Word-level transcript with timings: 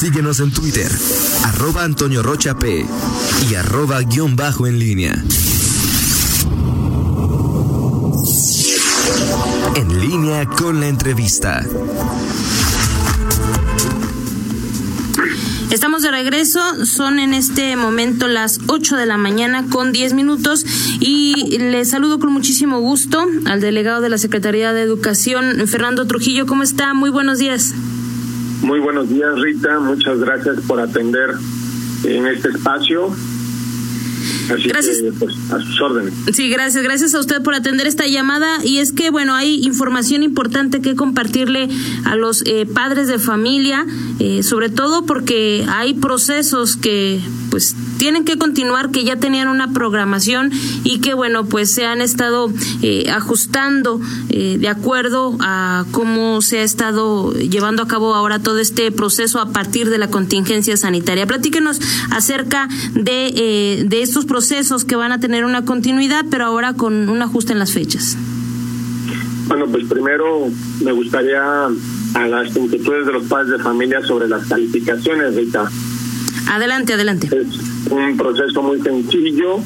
Síguenos 0.00 0.40
en 0.40 0.50
Twitter, 0.50 0.90
arroba 1.44 1.84
Antonio 1.84 2.22
Rocha 2.22 2.56
P 2.56 2.86
y 3.50 3.54
arroba 3.54 4.00
guion 4.00 4.34
bajo 4.34 4.66
en 4.66 4.78
línea. 4.78 5.22
En 9.76 10.00
línea 10.00 10.46
con 10.46 10.80
la 10.80 10.88
entrevista. 10.88 11.66
Estamos 15.70 16.00
de 16.00 16.10
regreso, 16.10 16.86
son 16.86 17.18
en 17.18 17.34
este 17.34 17.76
momento 17.76 18.26
las 18.26 18.58
8 18.68 18.96
de 18.96 19.04
la 19.04 19.18
mañana 19.18 19.66
con 19.68 19.92
10 19.92 20.14
minutos 20.14 20.64
y 20.98 21.58
les 21.58 21.90
saludo 21.90 22.18
con 22.18 22.32
muchísimo 22.32 22.80
gusto 22.80 23.26
al 23.44 23.60
delegado 23.60 24.00
de 24.00 24.08
la 24.08 24.16
Secretaría 24.16 24.72
de 24.72 24.80
Educación, 24.80 25.68
Fernando 25.68 26.06
Trujillo. 26.06 26.46
¿Cómo 26.46 26.62
está? 26.62 26.94
Muy 26.94 27.10
buenos 27.10 27.38
días. 27.38 27.74
Muy 28.62 28.78
buenos 28.80 29.08
días, 29.08 29.38
Rita. 29.40 29.78
Muchas 29.80 30.18
gracias 30.20 30.60
por 30.66 30.80
atender 30.80 31.30
en 32.04 32.26
este 32.26 32.48
espacio 32.48 33.14
gracias. 34.58 34.98
pues, 35.18 35.34
a 35.50 35.60
sus 35.60 35.80
órdenes. 35.80 36.14
Sí, 36.32 36.48
gracias. 36.48 36.82
Gracias 36.82 37.14
a 37.14 37.20
usted 37.20 37.42
por 37.42 37.54
atender 37.54 37.86
esta 37.86 38.06
llamada. 38.06 38.64
Y 38.64 38.78
es 38.78 38.92
que, 38.92 39.10
bueno, 39.10 39.34
hay 39.34 39.64
información 39.64 40.22
importante 40.22 40.80
que 40.80 40.96
compartirle 40.96 41.68
a 42.04 42.16
los 42.16 42.42
eh, 42.46 42.66
padres 42.66 43.08
de 43.08 43.18
familia, 43.18 43.86
eh, 44.18 44.42
sobre 44.42 44.68
todo 44.68 45.06
porque 45.06 45.64
hay 45.68 45.94
procesos 45.94 46.76
que, 46.76 47.20
pues, 47.50 47.74
tienen 48.00 48.24
que 48.24 48.36
continuar, 48.36 48.90
que 48.90 49.04
ya 49.04 49.14
tenían 49.14 49.46
una 49.46 49.72
programación 49.72 50.50
y 50.82 50.98
que, 50.98 51.14
bueno, 51.14 51.44
pues 51.44 51.72
se 51.72 51.86
han 51.86 52.00
estado 52.00 52.52
eh, 52.82 53.08
ajustando 53.10 54.00
de 54.30 54.68
acuerdo 54.68 55.36
a 55.40 55.84
cómo 55.92 56.40
se 56.40 56.58
ha 56.58 56.62
estado 56.62 57.32
llevando 57.34 57.82
a 57.82 57.88
cabo 57.88 58.14
ahora 58.14 58.38
todo 58.38 58.58
este 58.58 58.90
proceso 58.90 59.38
a 59.38 59.52
partir 59.52 59.90
de 59.90 59.98
la 59.98 60.08
contingencia 60.08 60.76
sanitaria. 60.76 61.26
Platíquenos 61.26 61.78
acerca 62.10 62.68
de, 62.94 63.84
de 63.86 64.02
estos 64.02 64.24
procesos 64.24 64.40
procesos 64.40 64.86
que 64.86 64.96
van 64.96 65.12
a 65.12 65.20
tener 65.20 65.44
una 65.44 65.66
continuidad, 65.66 66.24
pero 66.30 66.46
ahora 66.46 66.72
con 66.72 67.10
un 67.10 67.20
ajuste 67.20 67.52
en 67.52 67.58
las 67.58 67.72
fechas? 67.74 68.16
Bueno, 69.48 69.66
pues 69.66 69.86
primero 69.86 70.48
me 70.82 70.92
gustaría 70.92 71.66
a 71.66 72.26
las 72.26 72.56
inquietudes 72.56 73.04
de 73.04 73.12
los 73.12 73.26
padres 73.26 73.50
de 73.50 73.58
familia 73.58 74.00
sobre 74.00 74.28
las 74.28 74.46
calificaciones, 74.46 75.34
Rita. 75.34 75.70
Adelante, 76.48 76.94
adelante. 76.94 77.26
Es 77.26 77.69
un 77.90 78.16
proceso 78.16 78.62
muy 78.62 78.80
sencillo. 78.80 79.58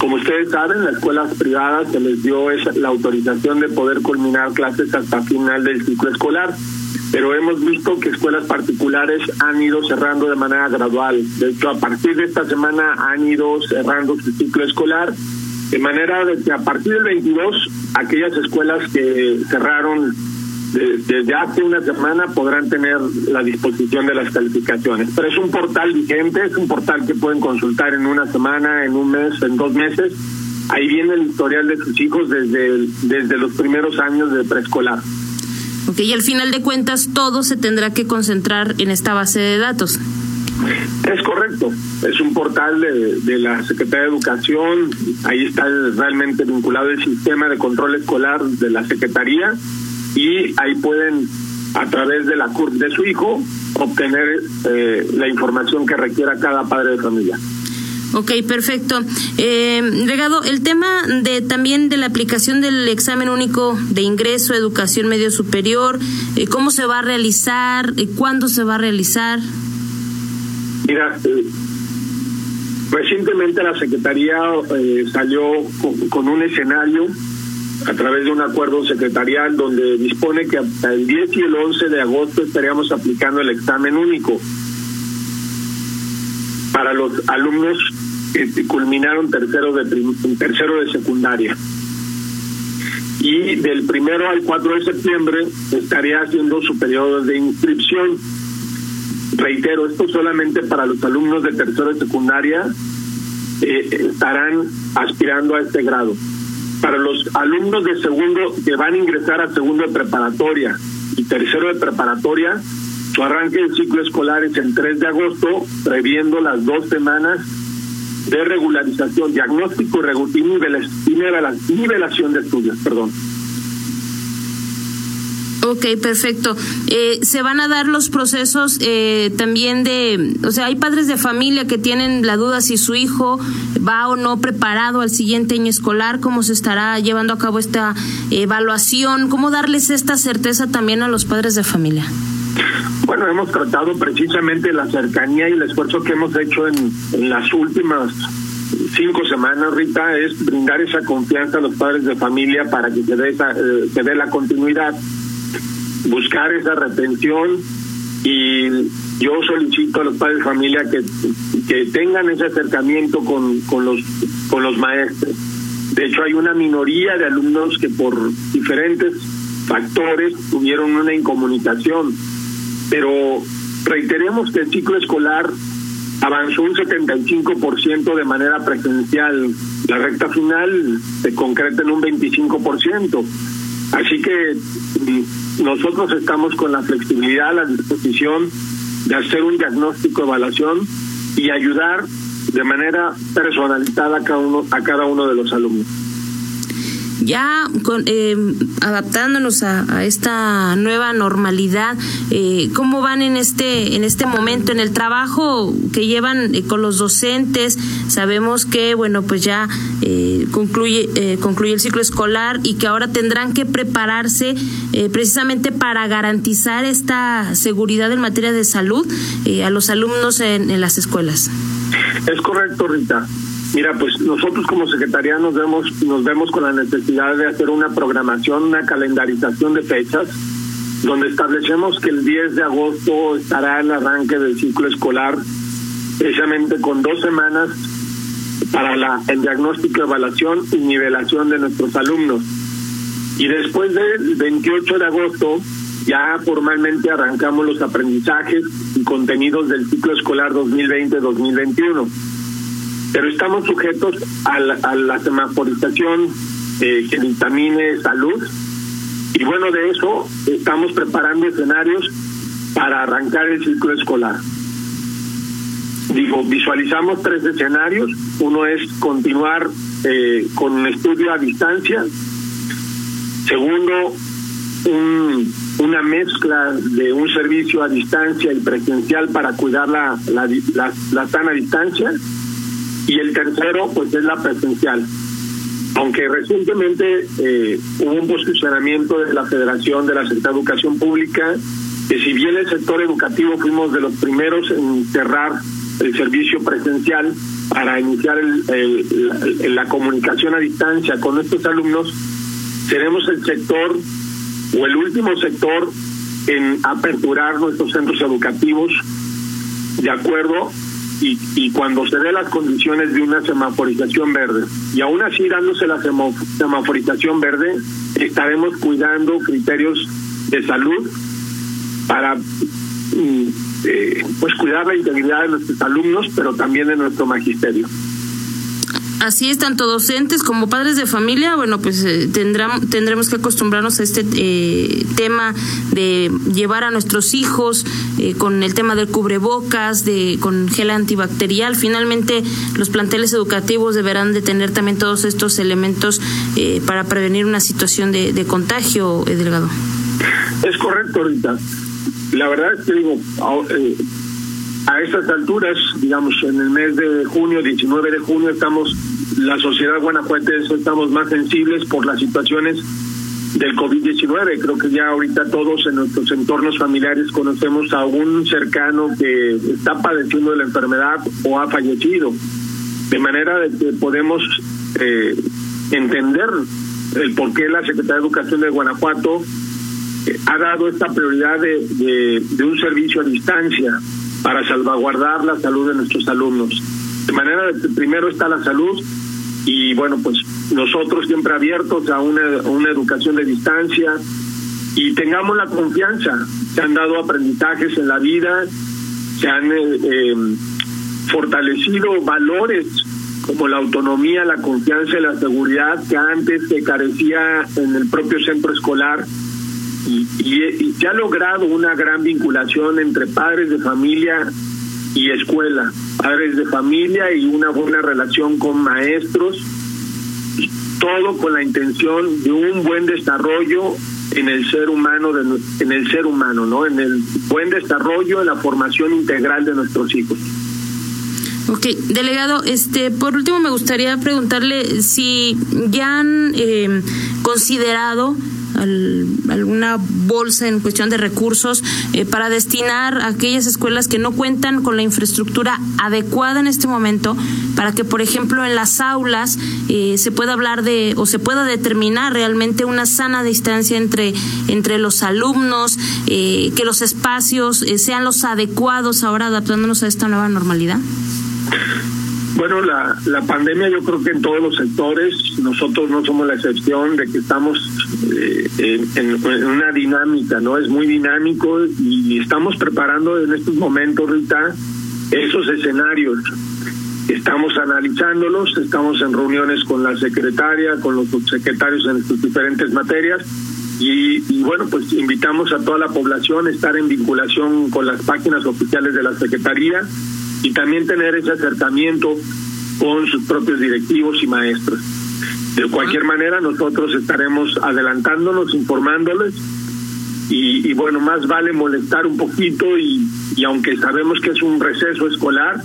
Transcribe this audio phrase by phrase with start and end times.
[0.00, 4.50] Como ustedes saben, las escuelas privadas se les dio esa, la autorización de poder culminar
[4.54, 6.54] clases hasta final del ciclo escolar,
[7.12, 11.22] pero hemos visto que escuelas particulares han ido cerrando de manera gradual.
[11.38, 15.12] De hecho, a partir de esta semana han ido cerrando su ciclo escolar,
[15.70, 20.14] de manera de que a partir del 22, aquellas escuelas que cerraron
[20.72, 25.10] desde hace una semana podrán tener la disposición de las calificaciones.
[25.14, 28.94] Pero es un portal vigente, es un portal que pueden consultar en una semana, en
[28.94, 30.12] un mes, en dos meses.
[30.68, 35.00] Ahí viene el historial de sus hijos desde, desde los primeros años de preescolar.
[35.88, 39.58] Ok, y al final de cuentas todo se tendrá que concentrar en esta base de
[39.58, 39.98] datos.
[41.10, 41.72] Es correcto,
[42.06, 44.90] es un portal de, de la Secretaría de Educación,
[45.24, 49.54] ahí está realmente vinculado el sistema de control escolar de la Secretaría
[50.14, 51.28] y ahí pueden,
[51.74, 53.42] a través de la CURP de su hijo,
[53.74, 57.38] obtener eh, la información que requiera cada padre de familia.
[58.12, 59.00] Ok, perfecto.
[59.38, 65.06] Eh, Regado, el tema de también de la aplicación del examen único de ingreso, educación
[65.06, 65.98] medio superior,
[66.34, 67.94] eh, ¿cómo se va a realizar?
[67.96, 69.38] Eh, ¿Cuándo se va a realizar?
[70.88, 71.44] Mira, eh,
[72.90, 74.38] recientemente la Secretaría
[74.76, 75.42] eh, salió
[75.80, 77.06] con, con un escenario
[77.86, 81.88] a través de un acuerdo secretarial donde dispone que hasta el 10 y el 11
[81.88, 84.40] de agosto estaríamos aplicando el examen único
[86.72, 87.78] para los alumnos
[88.32, 89.84] que culminaron tercero de
[90.38, 91.56] tercero de secundaria.
[93.20, 98.16] Y del primero al 4 de septiembre estaría haciendo su periodo de inscripción.
[99.36, 102.66] Reitero, esto solamente para los alumnos de tercero de secundaria
[103.62, 106.14] eh, estarán aspirando a este grado.
[106.80, 110.76] Para los alumnos de segundo que van a ingresar a segundo de preparatoria
[111.16, 112.60] y tercero de preparatoria,
[113.14, 115.48] su arranque del ciclo escolar es el 3 de agosto,
[115.84, 117.40] previendo las dos semanas
[118.28, 120.00] de regularización, diagnóstico
[121.68, 122.78] y nivelación de estudios.
[122.82, 123.10] Perdón.
[125.66, 126.56] Ok, perfecto.
[126.86, 131.16] Eh, se van a dar los procesos eh, también de, o sea, hay padres de
[131.16, 133.38] familia que tienen la duda si su hijo
[133.86, 137.94] va o no preparado al siguiente año escolar, cómo se estará llevando a cabo esta
[138.30, 142.06] evaluación, cómo darles esta certeza también a los padres de familia.
[143.04, 148.12] Bueno, hemos tratado precisamente la cercanía y el esfuerzo que hemos hecho en, las últimas
[148.96, 153.16] cinco semanas, Rita, es brindar esa confianza a los padres de familia para que se
[153.16, 154.94] dé, esa, eh, se dé la continuidad,
[156.08, 157.58] buscar esa retención
[158.24, 158.68] y
[159.18, 161.00] yo solicito a los padres de familia que,
[161.66, 164.00] que tengan ese acercamiento con, con, los,
[164.48, 165.34] con los maestros.
[165.94, 169.14] De hecho, hay una minoría de alumnos que por diferentes
[169.66, 172.14] factores tuvieron una incomunicación
[172.90, 173.40] pero
[173.84, 175.48] reiteremos que el ciclo escolar
[176.20, 179.54] avanzó un 75% de manera presencial.
[179.88, 183.24] La recta final se concreta en un 25%.
[183.92, 184.54] Así que
[185.00, 185.22] mm,
[185.62, 188.50] nosotros estamos con la flexibilidad, la disposición
[189.06, 190.80] de hacer un diagnóstico, evaluación
[191.36, 192.04] y ayudar
[192.52, 195.86] de manera personalizada a cada uno, a cada uno de los alumnos.
[197.20, 198.36] Ya con, eh,
[198.80, 201.96] adaptándonos a, a, esta nueva normalidad,
[202.30, 206.82] eh, ¿cómo van en este en este momento en el trabajo que llevan eh, con
[206.82, 207.78] los docentes?
[208.08, 209.68] Sabemos que bueno pues ya
[210.02, 214.54] eh, concluye eh, concluye el ciclo escolar y que ahora tendrán que prepararse
[215.12, 219.06] precisamente para garantizar esta seguridad en materia de salud
[219.64, 221.50] a los alumnos en las escuelas.
[222.26, 223.26] Es correcto, Rita.
[223.72, 227.88] Mira, pues nosotros como Secretaría nos vemos, nos vemos con la necesidad de hacer una
[227.88, 230.28] programación, una calendarización de fechas,
[231.04, 235.36] donde establecemos que el 10 de agosto estará el arranque del ciclo escolar,
[236.18, 237.70] precisamente con dos semanas
[238.72, 242.42] para la, el diagnóstico, evaluación y nivelación de nuestros alumnos.
[243.38, 245.58] Y después del 28 de agosto
[246.06, 248.64] ya formalmente arrancamos los aprendizajes
[248.96, 252.29] y contenidos del ciclo escolar 2020-2021
[253.12, 256.28] pero estamos sujetos a la, a semaforización
[256.80, 258.42] eh, que dictamine salud.
[259.34, 262.08] Y bueno de eso estamos preparando escenarios
[262.74, 264.36] para arrancar el ciclo escolar.
[266.14, 268.10] Digo visualizamos tres escenarios.
[268.40, 269.68] Uno es continuar
[270.04, 272.04] eh, con un estudio a distancia.
[273.46, 274.14] Segundo
[274.86, 280.92] un, una mezcla de un servicio a distancia y presencial para cuidar la, la, la,
[281.12, 282.12] la sana distancia
[283.06, 285.06] y el tercero pues es la presencial.
[285.96, 291.54] Aunque recientemente eh, hubo un posicionamiento de la Federación de la Secretaría de Educación Pública
[292.08, 295.52] que si bien el sector educativo fuimos de los primeros en cerrar
[296.00, 297.32] el servicio presencial
[297.68, 298.66] para iniciar el,
[299.28, 302.12] la, la comunicación a distancia con estos alumnos
[302.88, 303.96] seremos el sector
[304.76, 305.90] o el último sector
[306.46, 308.92] en aperturar nuestros centros educativos
[310.02, 310.72] de acuerdo
[311.20, 314.64] y, y, cuando se dé las condiciones de una semaforización verde.
[314.94, 317.76] Y aún así, dándose la semaforización verde,
[318.16, 320.08] estaremos cuidando criterios
[320.48, 321.10] de salud
[322.06, 322.36] para
[323.16, 327.86] eh, pues cuidar la integridad de nuestros alumnos, pero también de nuestro magisterio.
[329.20, 334.02] Así es, tanto docentes como padres de familia, bueno, pues eh, tendremos que acostumbrarnos a
[334.02, 335.54] este eh, tema
[335.92, 337.84] de llevar a nuestros hijos
[338.18, 341.76] eh, con el tema del cubrebocas, de con gel antibacterial.
[341.76, 342.42] Finalmente,
[342.78, 346.18] los planteles educativos deberán de tener también todos estos elementos
[346.56, 349.68] eh, para prevenir una situación de, de contagio, Delgado.
[350.66, 351.58] Es correcto, Rita.
[352.32, 353.16] La verdad es que digo,
[354.86, 358.96] a estas alturas, digamos, en el mes de junio, 19 de junio, estamos,
[359.38, 362.78] la sociedad guanajuatense estamos más sensibles por las situaciones
[363.54, 364.60] del COVID-19.
[364.60, 370.00] Creo que ya ahorita todos en nuestros entornos familiares conocemos a un cercano que está
[370.00, 372.32] padeciendo de la enfermedad o ha fallecido.
[373.10, 374.42] De manera de que podemos
[375.00, 375.34] eh,
[375.90, 376.48] entender
[377.16, 379.42] el por qué la Secretaría de Educación de Guanajuato
[380.26, 384.00] eh, ha dado esta prioridad de, de un servicio a distancia
[384.42, 386.82] para salvaguardar la salud de nuestros alumnos.
[387.26, 387.62] De manera
[387.94, 389.00] primero está la salud
[389.66, 390.38] y bueno, pues
[390.72, 394.12] nosotros siempre abiertos a una, una educación de distancia
[394.96, 396.32] y tengamos la confianza.
[396.74, 398.64] Se han dado aprendizajes en la vida,
[399.38, 400.34] se han eh, eh,
[401.30, 402.86] fortalecido valores
[403.46, 408.38] como la autonomía, la confianza y la seguridad que antes se carecía en el propio
[408.40, 409.24] centro escolar
[410.06, 414.50] y, y, y ha logrado una gran vinculación entre padres de familia
[415.14, 419.58] y escuela, padres de familia y una buena relación con maestros,
[421.00, 423.94] todo con la intención de un buen desarrollo
[424.32, 426.86] en el ser humano de, en el ser humano, ¿no?
[426.86, 430.38] En el buen desarrollo, en la formación integral de nuestros hijos.
[431.68, 435.56] Ok, delegado, este, por último me gustaría preguntarle si
[435.88, 437.02] ya han eh,
[437.42, 438.36] considerado
[438.76, 444.32] al, alguna bolsa en cuestión de recursos eh, para destinar a aquellas escuelas que no
[444.32, 447.36] cuentan con la infraestructura adecuada en este momento
[447.76, 449.58] para que, por ejemplo, en las aulas
[449.88, 454.34] eh, se pueda hablar de o se pueda determinar realmente una sana distancia entre,
[454.68, 460.28] entre los alumnos, eh, que los espacios eh, sean los adecuados ahora adaptándonos a esta
[460.28, 460.98] nueva normalidad?
[462.60, 466.56] Bueno, la, la pandemia yo creo que en todos los sectores, nosotros no somos la
[466.56, 467.78] excepción de que estamos
[468.38, 468.68] eh,
[469.16, 470.76] en, una dinámica, ¿no?
[470.76, 474.74] Es muy dinámico y estamos preparando en estos momentos, Rita,
[475.30, 476.38] esos escenarios.
[477.28, 483.40] Estamos analizándolos, estamos en reuniones con la secretaria, con los subsecretarios en sus diferentes materias
[484.00, 488.66] y, bueno, pues invitamos a toda la población a estar en vinculación con las páginas
[488.66, 490.02] oficiales de la Secretaría
[490.62, 492.36] y también tener ese acercamiento
[492.98, 495.00] con sus propios directivos y maestros.
[495.76, 499.54] De cualquier manera, nosotros estaremos adelantándonos, informándoles
[500.50, 503.26] y, y bueno, más vale molestar un poquito y,
[503.56, 505.80] y aunque sabemos que es un receso escolar,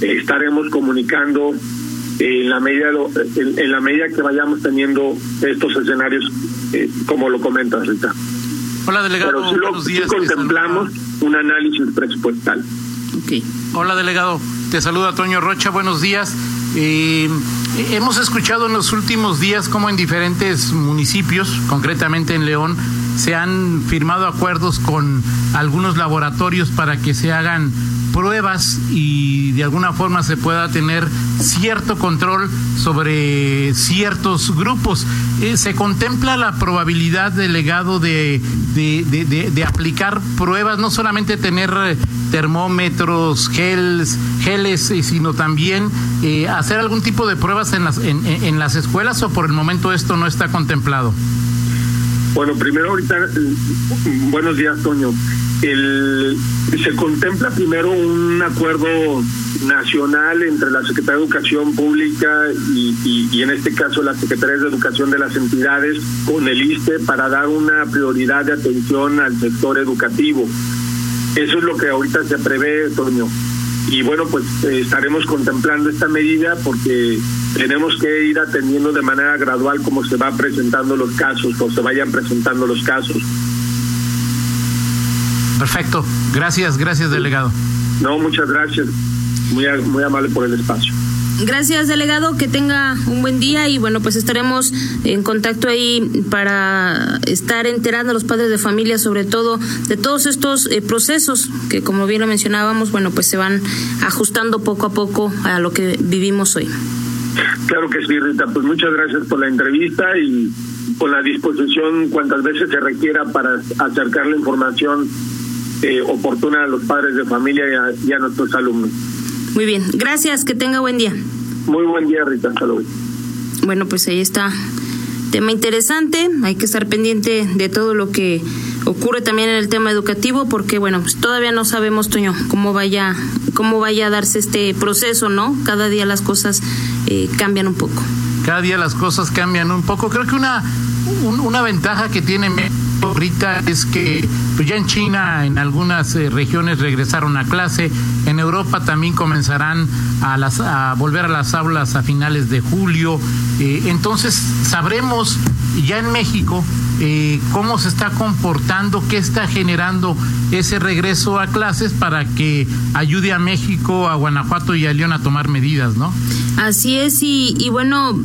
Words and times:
eh, 0.00 0.16
estaremos 0.20 0.68
comunicando 0.70 1.52
en 2.20 2.48
la 2.48 2.60
medida 2.60 2.90
en, 3.36 3.58
en, 3.58 3.70
la 3.70 3.80
medida 3.80 4.08
que 4.08 4.22
vayamos 4.22 4.62
teniendo 4.62 5.16
estos 5.42 5.76
escenarios 5.76 6.30
eh, 6.72 6.88
como 7.06 7.28
lo 7.28 7.40
comentas 7.40 7.86
Rita. 7.86 8.12
Hola 8.86 9.02
delegado, 9.02 9.32
Pero 9.32 9.50
si 9.50 9.56
lo, 9.56 9.62
buenos 9.62 9.84
días. 9.84 10.04
si 10.04 10.08
contemplamos 10.08 10.90
un 11.20 11.34
análisis 11.36 11.82
presupuestal. 11.94 12.64
Hola 13.74 13.94
delegado, 13.94 14.40
te 14.70 14.80
saluda 14.80 15.14
Toño 15.14 15.40
Rocha, 15.40 15.70
buenos 15.70 16.00
días. 16.00 16.34
Eh, 16.74 17.30
hemos 17.90 18.18
escuchado 18.18 18.66
en 18.66 18.72
los 18.72 18.92
últimos 18.92 19.40
días 19.40 19.68
cómo 19.68 19.88
en 19.88 19.96
diferentes 19.96 20.72
municipios, 20.72 21.50
concretamente 21.68 22.34
en 22.34 22.44
León, 22.44 22.76
se 23.16 23.34
han 23.34 23.82
firmado 23.88 24.26
acuerdos 24.26 24.78
con 24.78 25.22
algunos 25.54 25.96
laboratorios 25.96 26.70
para 26.70 26.98
que 26.98 27.14
se 27.14 27.32
hagan 27.32 27.72
pruebas 28.12 28.78
y 28.90 29.52
de 29.52 29.64
alguna 29.64 29.92
forma 29.92 30.22
se 30.22 30.36
pueda 30.36 30.68
tener 30.70 31.08
cierto 31.40 31.98
control 31.98 32.50
sobre 32.76 33.74
ciertos 33.74 34.54
grupos. 34.54 35.06
Eh, 35.40 35.56
¿Se 35.56 35.74
contempla 35.74 36.36
la 36.36 36.58
probabilidad, 36.58 37.30
delegado, 37.30 38.00
de, 38.00 38.40
de, 38.74 39.04
de, 39.08 39.50
de, 39.50 39.64
aplicar 39.64 40.20
pruebas, 40.36 40.78
no 40.78 40.90
solamente 40.90 41.36
tener 41.36 41.70
termómetros, 42.32 43.48
geles, 43.48 44.18
geles 44.42 44.92
sino 45.02 45.34
también 45.34 45.90
eh, 46.22 46.48
hacer 46.48 46.80
algún 46.80 47.02
tipo 47.02 47.26
de 47.26 47.36
pruebas 47.36 47.72
en 47.72 47.84
las, 47.84 47.98
en, 47.98 48.26
en 48.26 48.58
las 48.58 48.74
escuelas 48.74 49.22
o 49.22 49.30
por 49.30 49.46
el 49.46 49.52
momento 49.52 49.92
esto 49.92 50.16
no 50.16 50.26
está 50.26 50.48
contemplado? 50.48 51.14
Bueno, 52.34 52.54
primero 52.54 52.90
ahorita, 52.90 53.14
buenos 54.30 54.56
días, 54.56 54.78
Toño. 54.82 55.12
El, 55.62 56.36
se 56.82 56.94
contempla 56.94 57.50
primero 57.50 57.90
un 57.90 58.42
acuerdo 58.42 58.86
nacional 59.62 60.42
entre 60.42 60.70
la 60.70 60.82
Secretaría 60.82 61.18
de 61.18 61.24
Educación 61.24 61.74
Pública 61.74 62.28
y, 62.74 62.96
y, 63.04 63.28
y, 63.32 63.42
en 63.42 63.50
este 63.50 63.74
caso 63.74 64.02
la 64.02 64.14
Secretaría 64.14 64.56
de 64.56 64.68
Educación 64.68 65.10
de 65.10 65.18
las 65.18 65.34
entidades 65.36 66.02
con 66.26 66.48
el 66.48 66.62
ISTE 66.62 67.00
para 67.00 67.28
dar 67.28 67.48
una 67.48 67.84
prioridad 67.90 68.44
de 68.44 68.52
atención 68.52 69.20
al 69.20 69.38
sector 69.38 69.78
educativo. 69.78 70.48
Eso 71.36 71.58
es 71.58 71.64
lo 71.64 71.76
que 71.76 71.88
ahorita 71.88 72.24
se 72.24 72.38
prevé, 72.38 72.90
Toño. 72.90 73.28
Y 73.90 74.02
bueno, 74.02 74.26
pues 74.26 74.44
eh, 74.64 74.80
estaremos 74.80 75.24
contemplando 75.24 75.88
esta 75.88 76.08
medida 76.08 76.56
porque 76.62 77.18
tenemos 77.54 77.96
que 77.96 78.26
ir 78.26 78.38
atendiendo 78.38 78.92
de 78.92 79.02
manera 79.02 79.36
gradual 79.36 79.80
cómo 79.82 80.04
se 80.04 80.16
va 80.16 80.30
presentando 80.36 80.96
los 80.96 81.12
casos 81.12 81.58
o 81.60 81.70
se 81.70 81.80
vayan 81.80 82.10
presentando 82.10 82.66
los 82.66 82.82
casos. 82.82 83.16
Perfecto. 85.58 86.04
Gracias, 86.34 86.76
gracias, 86.76 87.10
delegado. 87.10 87.50
No, 88.00 88.18
muchas 88.18 88.48
gracias. 88.48 88.88
Muy, 89.50 89.66
muy 89.82 90.02
amable 90.02 90.28
por 90.28 90.44
el 90.44 90.54
espacio. 90.54 90.92
Gracias, 91.40 91.86
delegado. 91.86 92.36
Que 92.36 92.48
tenga 92.48 92.96
un 93.06 93.22
buen 93.22 93.38
día 93.38 93.68
y 93.68 93.78
bueno, 93.78 94.00
pues 94.00 94.16
estaremos 94.16 94.72
en 95.04 95.22
contacto 95.22 95.68
ahí 95.68 96.24
para 96.30 97.20
estar 97.26 97.66
enterando 97.66 98.10
a 98.10 98.14
los 98.14 98.24
padres 98.24 98.50
de 98.50 98.58
familia, 98.58 98.98
sobre 98.98 99.24
todo 99.24 99.60
de 99.86 99.96
todos 99.96 100.26
estos 100.26 100.66
eh, 100.66 100.82
procesos 100.82 101.48
que, 101.70 101.82
como 101.82 102.06
bien 102.06 102.20
lo 102.20 102.26
mencionábamos, 102.26 102.90
bueno, 102.90 103.12
pues 103.12 103.28
se 103.28 103.36
van 103.36 103.62
ajustando 104.02 104.64
poco 104.64 104.86
a 104.86 104.92
poco 104.92 105.32
a 105.44 105.60
lo 105.60 105.72
que 105.72 105.96
vivimos 106.00 106.56
hoy. 106.56 106.68
Claro 107.66 107.88
que 107.88 108.04
sí, 108.04 108.18
Rita. 108.18 108.46
Pues 108.52 108.64
muchas 108.64 108.92
gracias 108.92 109.26
por 109.28 109.38
la 109.38 109.46
entrevista 109.46 110.18
y 110.18 110.52
por 110.98 111.10
la 111.10 111.22
disposición 111.22 112.08
cuantas 112.08 112.42
veces 112.42 112.68
se 112.68 112.80
requiera 112.80 113.24
para 113.26 113.60
acercar 113.78 114.26
la 114.26 114.36
información 114.36 115.08
eh, 115.82 116.00
oportuna 116.00 116.64
a 116.64 116.66
los 116.66 116.82
padres 116.82 117.14
de 117.14 117.24
familia 117.24 117.64
y 117.70 117.74
a, 117.74 118.06
y 118.08 118.12
a 118.12 118.18
nuestros 118.18 118.52
alumnos. 118.54 118.90
Muy 119.54 119.66
bien, 119.66 119.84
gracias, 119.94 120.44
que 120.44 120.54
tenga 120.54 120.80
buen 120.80 120.98
día. 120.98 121.14
Muy 121.66 121.84
buen 121.84 122.08
día, 122.08 122.24
Rita, 122.24 122.48
hasta 122.48 122.66
luego. 122.66 122.82
Bueno, 123.64 123.86
pues 123.86 124.06
ahí 124.08 124.20
está. 124.20 124.52
Tema 125.30 125.52
interesante, 125.52 126.30
hay 126.42 126.54
que 126.54 126.64
estar 126.64 126.86
pendiente 126.86 127.46
de 127.54 127.68
todo 127.68 127.92
lo 127.92 128.10
que 128.10 128.42
ocurre 128.86 129.20
también 129.20 129.50
en 129.50 129.56
el 129.56 129.68
tema 129.68 129.90
educativo, 129.90 130.48
porque 130.48 130.78
bueno, 130.78 131.00
pues 131.00 131.16
todavía 131.16 131.52
no 131.52 131.66
sabemos, 131.66 132.08
Toño, 132.08 132.34
cómo 132.48 132.72
vaya, 132.72 133.14
cómo 133.52 133.78
vaya 133.78 134.06
a 134.06 134.10
darse 134.10 134.38
este 134.38 134.72
proceso, 134.72 135.28
¿no? 135.28 135.54
Cada 135.64 135.88
día 135.88 136.06
las 136.06 136.22
cosas 136.22 136.62
eh, 137.06 137.28
cambian 137.36 137.68
un 137.68 137.74
poco. 137.74 138.02
Cada 138.46 138.62
día 138.62 138.78
las 138.78 138.94
cosas 138.94 139.30
cambian 139.30 139.70
un 139.70 139.82
poco. 139.82 140.08
Creo 140.08 140.26
que 140.26 140.34
una, 140.34 140.62
un, 141.24 141.40
una 141.40 141.60
ventaja 141.60 142.08
que 142.08 142.22
tiene 142.22 142.48
ahorita 143.02 143.60
es 143.66 143.84
que 143.84 144.26
pues 144.56 144.68
ya 144.68 144.76
en 144.76 144.86
China 144.86 145.46
en 145.46 145.58
algunas 145.58 146.14
eh, 146.14 146.30
regiones 146.30 146.78
regresaron 146.78 147.36
a 147.36 147.44
clase, 147.44 147.90
Europa 148.40 148.84
también 148.84 149.14
comenzarán 149.14 149.86
a, 150.22 150.36
las, 150.36 150.60
a 150.60 150.94
volver 150.94 151.26
a 151.26 151.28
las 151.28 151.54
aulas 151.54 151.94
a 151.94 152.02
finales 152.02 152.50
de 152.50 152.60
julio. 152.60 153.20
Eh, 153.60 153.84
entonces 153.86 154.34
sabremos 154.34 155.36
ya 155.86 155.98
en 155.98 156.10
México 156.12 156.64
eh, 157.00 157.40
cómo 157.52 157.78
se 157.78 157.88
está 157.88 158.10
comportando, 158.10 159.02
qué 159.08 159.18
está 159.18 159.46
generando 159.46 160.16
ese 160.50 160.78
regreso 160.78 161.38
a 161.38 161.46
clases 161.46 161.92
para 161.92 162.24
que 162.24 162.66
ayude 162.94 163.32
a 163.32 163.38
México, 163.38 164.08
a 164.08 164.14
Guanajuato 164.16 164.74
y 164.74 164.86
a 164.86 164.92
León 164.92 165.12
a 165.12 165.20
tomar 165.20 165.48
medidas, 165.48 165.96
¿no? 165.96 166.12
Así 166.56 166.96
es, 166.96 167.22
y, 167.22 167.54
y 167.58 167.68
bueno, 167.68 168.18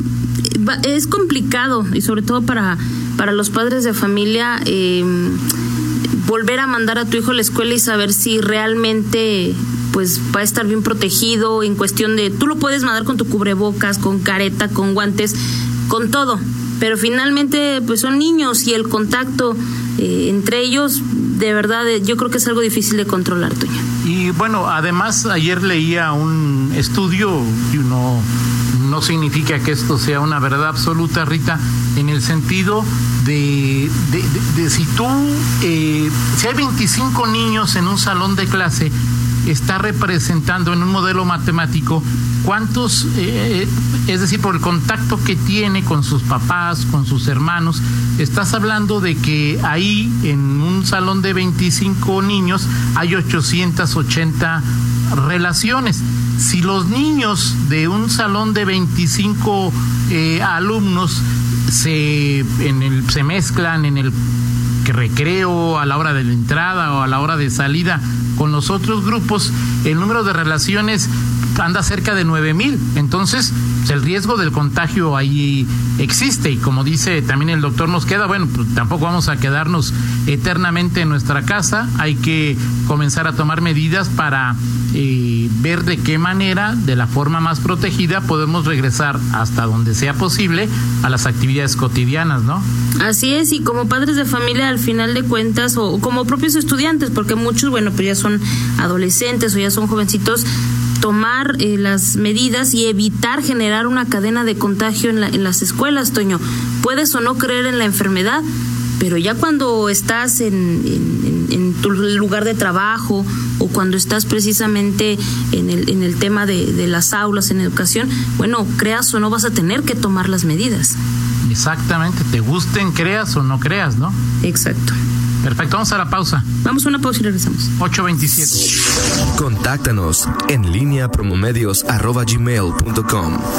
es 0.82 1.06
complicado, 1.06 1.86
y 1.92 2.00
sobre 2.00 2.22
todo 2.22 2.42
para, 2.42 2.76
para 3.16 3.32
los 3.32 3.50
padres 3.50 3.84
de 3.84 3.94
familia, 3.94 4.60
eh, 4.64 5.04
volver 6.26 6.58
a 6.58 6.66
mandar 6.66 6.98
a 6.98 7.04
tu 7.04 7.18
hijo 7.18 7.30
a 7.30 7.34
la 7.34 7.42
escuela 7.42 7.74
y 7.74 7.78
saber 7.78 8.12
si 8.12 8.40
realmente 8.40 9.54
pues 9.94 10.20
va 10.34 10.40
a 10.40 10.42
estar 10.42 10.66
bien 10.66 10.82
protegido 10.82 11.62
en 11.62 11.76
cuestión 11.76 12.16
de 12.16 12.28
tú 12.28 12.48
lo 12.48 12.56
puedes 12.56 12.82
mandar 12.82 13.04
con 13.04 13.16
tu 13.16 13.26
cubrebocas, 13.26 13.98
con 13.98 14.18
careta, 14.18 14.68
con 14.68 14.92
guantes, 14.92 15.36
con 15.86 16.10
todo, 16.10 16.40
pero 16.80 16.98
finalmente 16.98 17.80
pues 17.86 18.00
son 18.00 18.18
niños 18.18 18.66
y 18.66 18.74
el 18.74 18.88
contacto 18.88 19.56
eh, 19.98 20.26
entre 20.30 20.62
ellos 20.62 21.00
de 21.38 21.54
verdad 21.54 21.88
eh, 21.88 22.02
yo 22.02 22.16
creo 22.16 22.28
que 22.28 22.38
es 22.38 22.48
algo 22.48 22.60
difícil 22.60 22.96
de 22.96 23.06
controlar, 23.06 23.54
Toño. 23.54 23.80
Y 24.04 24.30
bueno, 24.32 24.68
además 24.68 25.26
ayer 25.26 25.62
leía 25.62 26.12
un 26.12 26.72
estudio, 26.74 27.40
no, 27.88 28.20
no 28.90 29.00
significa 29.00 29.60
que 29.60 29.70
esto 29.70 29.96
sea 29.96 30.18
una 30.18 30.40
verdad 30.40 30.66
absoluta, 30.66 31.24
Rita, 31.24 31.60
en 31.96 32.08
el 32.08 32.20
sentido 32.20 32.84
de, 33.24 33.88
de, 34.56 34.70
si 34.70 34.84
tú, 34.84 35.06
eh, 35.62 36.10
si 36.36 36.46
hay 36.48 36.54
25 36.54 37.28
niños 37.28 37.76
en 37.76 37.86
un 37.86 37.98
salón 37.98 38.34
de 38.34 38.46
clase, 38.46 38.90
está 39.46 39.78
representando 39.78 40.72
en 40.72 40.82
un 40.82 40.90
modelo 40.90 41.24
matemático 41.24 42.02
cuántos, 42.44 43.06
eh, 43.16 43.66
es 44.06 44.20
decir, 44.20 44.40
por 44.40 44.54
el 44.54 44.60
contacto 44.60 45.22
que 45.22 45.36
tiene 45.36 45.82
con 45.82 46.04
sus 46.04 46.22
papás, 46.22 46.86
con 46.90 47.06
sus 47.06 47.28
hermanos, 47.28 47.82
estás 48.18 48.54
hablando 48.54 49.00
de 49.00 49.16
que 49.16 49.58
ahí 49.62 50.12
en 50.22 50.60
un 50.60 50.86
salón 50.86 51.22
de 51.22 51.32
25 51.32 52.22
niños 52.22 52.66
hay 52.94 53.14
880 53.14 54.62
relaciones. 55.26 56.02
Si 56.38 56.60
los 56.60 56.86
niños 56.88 57.68
de 57.68 57.88
un 57.88 58.10
salón 58.10 58.54
de 58.54 58.64
25 58.64 59.72
eh, 60.10 60.42
alumnos 60.42 61.20
se, 61.70 62.40
en 62.40 62.82
el, 62.82 63.08
se 63.10 63.22
mezclan 63.22 63.84
en 63.84 63.98
el 63.98 64.12
recreo, 64.84 65.78
a 65.78 65.86
la 65.86 65.96
hora 65.96 66.12
de 66.12 66.24
la 66.24 66.32
entrada 66.32 66.92
o 66.92 67.02
a 67.02 67.06
la 67.06 67.20
hora 67.20 67.36
de 67.36 67.50
salida 67.50 68.00
con 68.36 68.52
los 68.52 68.70
otros 68.70 69.04
grupos, 69.04 69.52
el 69.84 69.98
número 69.98 70.24
de 70.24 70.32
relaciones 70.32 71.08
anda 71.58 71.82
cerca 71.82 72.14
de 72.14 72.24
nueve 72.24 72.54
mil. 72.54 72.78
Entonces, 72.96 73.52
el 73.90 74.02
riesgo 74.02 74.36
del 74.36 74.52
contagio 74.52 75.16
ahí 75.16 75.66
existe. 75.98 76.50
Y 76.50 76.56
como 76.56 76.84
dice 76.84 77.22
también 77.22 77.50
el 77.50 77.60
doctor 77.60 77.88
nos 77.88 78.06
queda, 78.06 78.26
bueno, 78.26 78.48
pues 78.52 78.74
tampoco 78.74 79.04
vamos 79.04 79.28
a 79.28 79.36
quedarnos 79.36 79.92
eternamente 80.26 81.02
en 81.02 81.08
nuestra 81.08 81.42
casa. 81.42 81.88
Hay 81.98 82.16
que 82.16 82.56
comenzar 82.86 83.26
a 83.26 83.32
tomar 83.32 83.60
medidas 83.60 84.08
para 84.08 84.54
eh, 84.96 85.48
ver 85.60 85.84
de 85.84 85.96
qué 85.96 86.18
manera, 86.18 86.74
de 86.76 86.94
la 86.94 87.08
forma 87.08 87.40
más 87.40 87.58
protegida, 87.58 88.20
podemos 88.20 88.64
regresar 88.64 89.18
hasta 89.32 89.66
donde 89.66 89.92
sea 89.92 90.14
posible 90.14 90.68
a 91.02 91.10
las 91.10 91.26
actividades 91.26 91.74
cotidianas, 91.74 92.42
¿no? 92.42 92.62
Así 93.00 93.34
es, 93.34 93.50
y 93.50 93.60
como 93.60 93.88
padres 93.88 94.14
de 94.14 94.24
familia, 94.24 94.68
al 94.68 94.78
final 94.78 95.12
de 95.14 95.24
cuentas, 95.24 95.76
o 95.76 95.98
como 95.98 96.26
propios 96.26 96.54
estudiantes, 96.54 97.10
porque 97.10 97.34
muchos, 97.34 97.70
bueno, 97.70 97.90
pues 97.90 98.06
ya 98.06 98.14
son 98.14 98.40
adolescentes 98.78 99.56
o 99.56 99.58
ya 99.58 99.72
son 99.72 99.88
jovencitos, 99.88 100.46
tomar 101.04 101.56
eh, 101.58 101.76
las 101.76 102.16
medidas 102.16 102.72
y 102.72 102.86
evitar 102.86 103.42
generar 103.42 103.86
una 103.86 104.06
cadena 104.06 104.42
de 104.42 104.56
contagio 104.56 105.10
en, 105.10 105.22
en 105.22 105.44
las 105.44 105.60
escuelas, 105.60 106.12
Toño. 106.12 106.40
Puedes 106.82 107.14
o 107.14 107.20
no 107.20 107.34
creer 107.34 107.66
en 107.66 107.78
la 107.78 107.84
enfermedad, 107.84 108.42
pero 108.98 109.18
ya 109.18 109.34
cuando 109.34 109.90
estás 109.90 110.40
en, 110.40 111.46
en, 111.50 111.74
tu 111.82 111.90
lugar 111.90 112.46
de 112.46 112.54
trabajo 112.54 113.22
o 113.58 113.68
cuando 113.68 113.98
estás 113.98 114.24
precisamente 114.24 115.18
en 115.52 115.68
el, 115.68 115.90
en 115.90 116.02
el 116.02 116.16
tema 116.16 116.46
de, 116.46 116.72
de, 116.72 116.86
las 116.86 117.12
aulas, 117.12 117.50
en 117.50 117.60
educación, 117.60 118.08
bueno, 118.38 118.66
creas 118.78 119.12
o 119.12 119.20
no 119.20 119.28
vas 119.28 119.44
a 119.44 119.50
tener 119.50 119.82
que 119.82 119.94
tomar 119.94 120.30
las 120.30 120.44
medidas. 120.44 120.96
Exactamente, 121.50 122.24
te 122.32 122.40
gusten, 122.40 122.92
creas 122.92 123.36
o 123.36 123.42
no 123.42 123.60
creas, 123.60 123.98
¿no? 123.98 124.10
Exacto. 124.42 124.94
Perfecto, 125.44 125.76
vamos 125.76 125.92
a 125.92 125.98
la 125.98 126.08
pausa. 126.08 126.42
Vamos 126.62 126.86
a 126.86 126.88
una 126.88 126.98
pausa 126.98 127.20
y 127.20 127.24
regresamos. 127.24 127.68
827. 127.78 129.36
Contáctanos 129.36 130.26
en 130.48 130.72
línea 130.72 131.08
promomedios.com. 131.08 133.38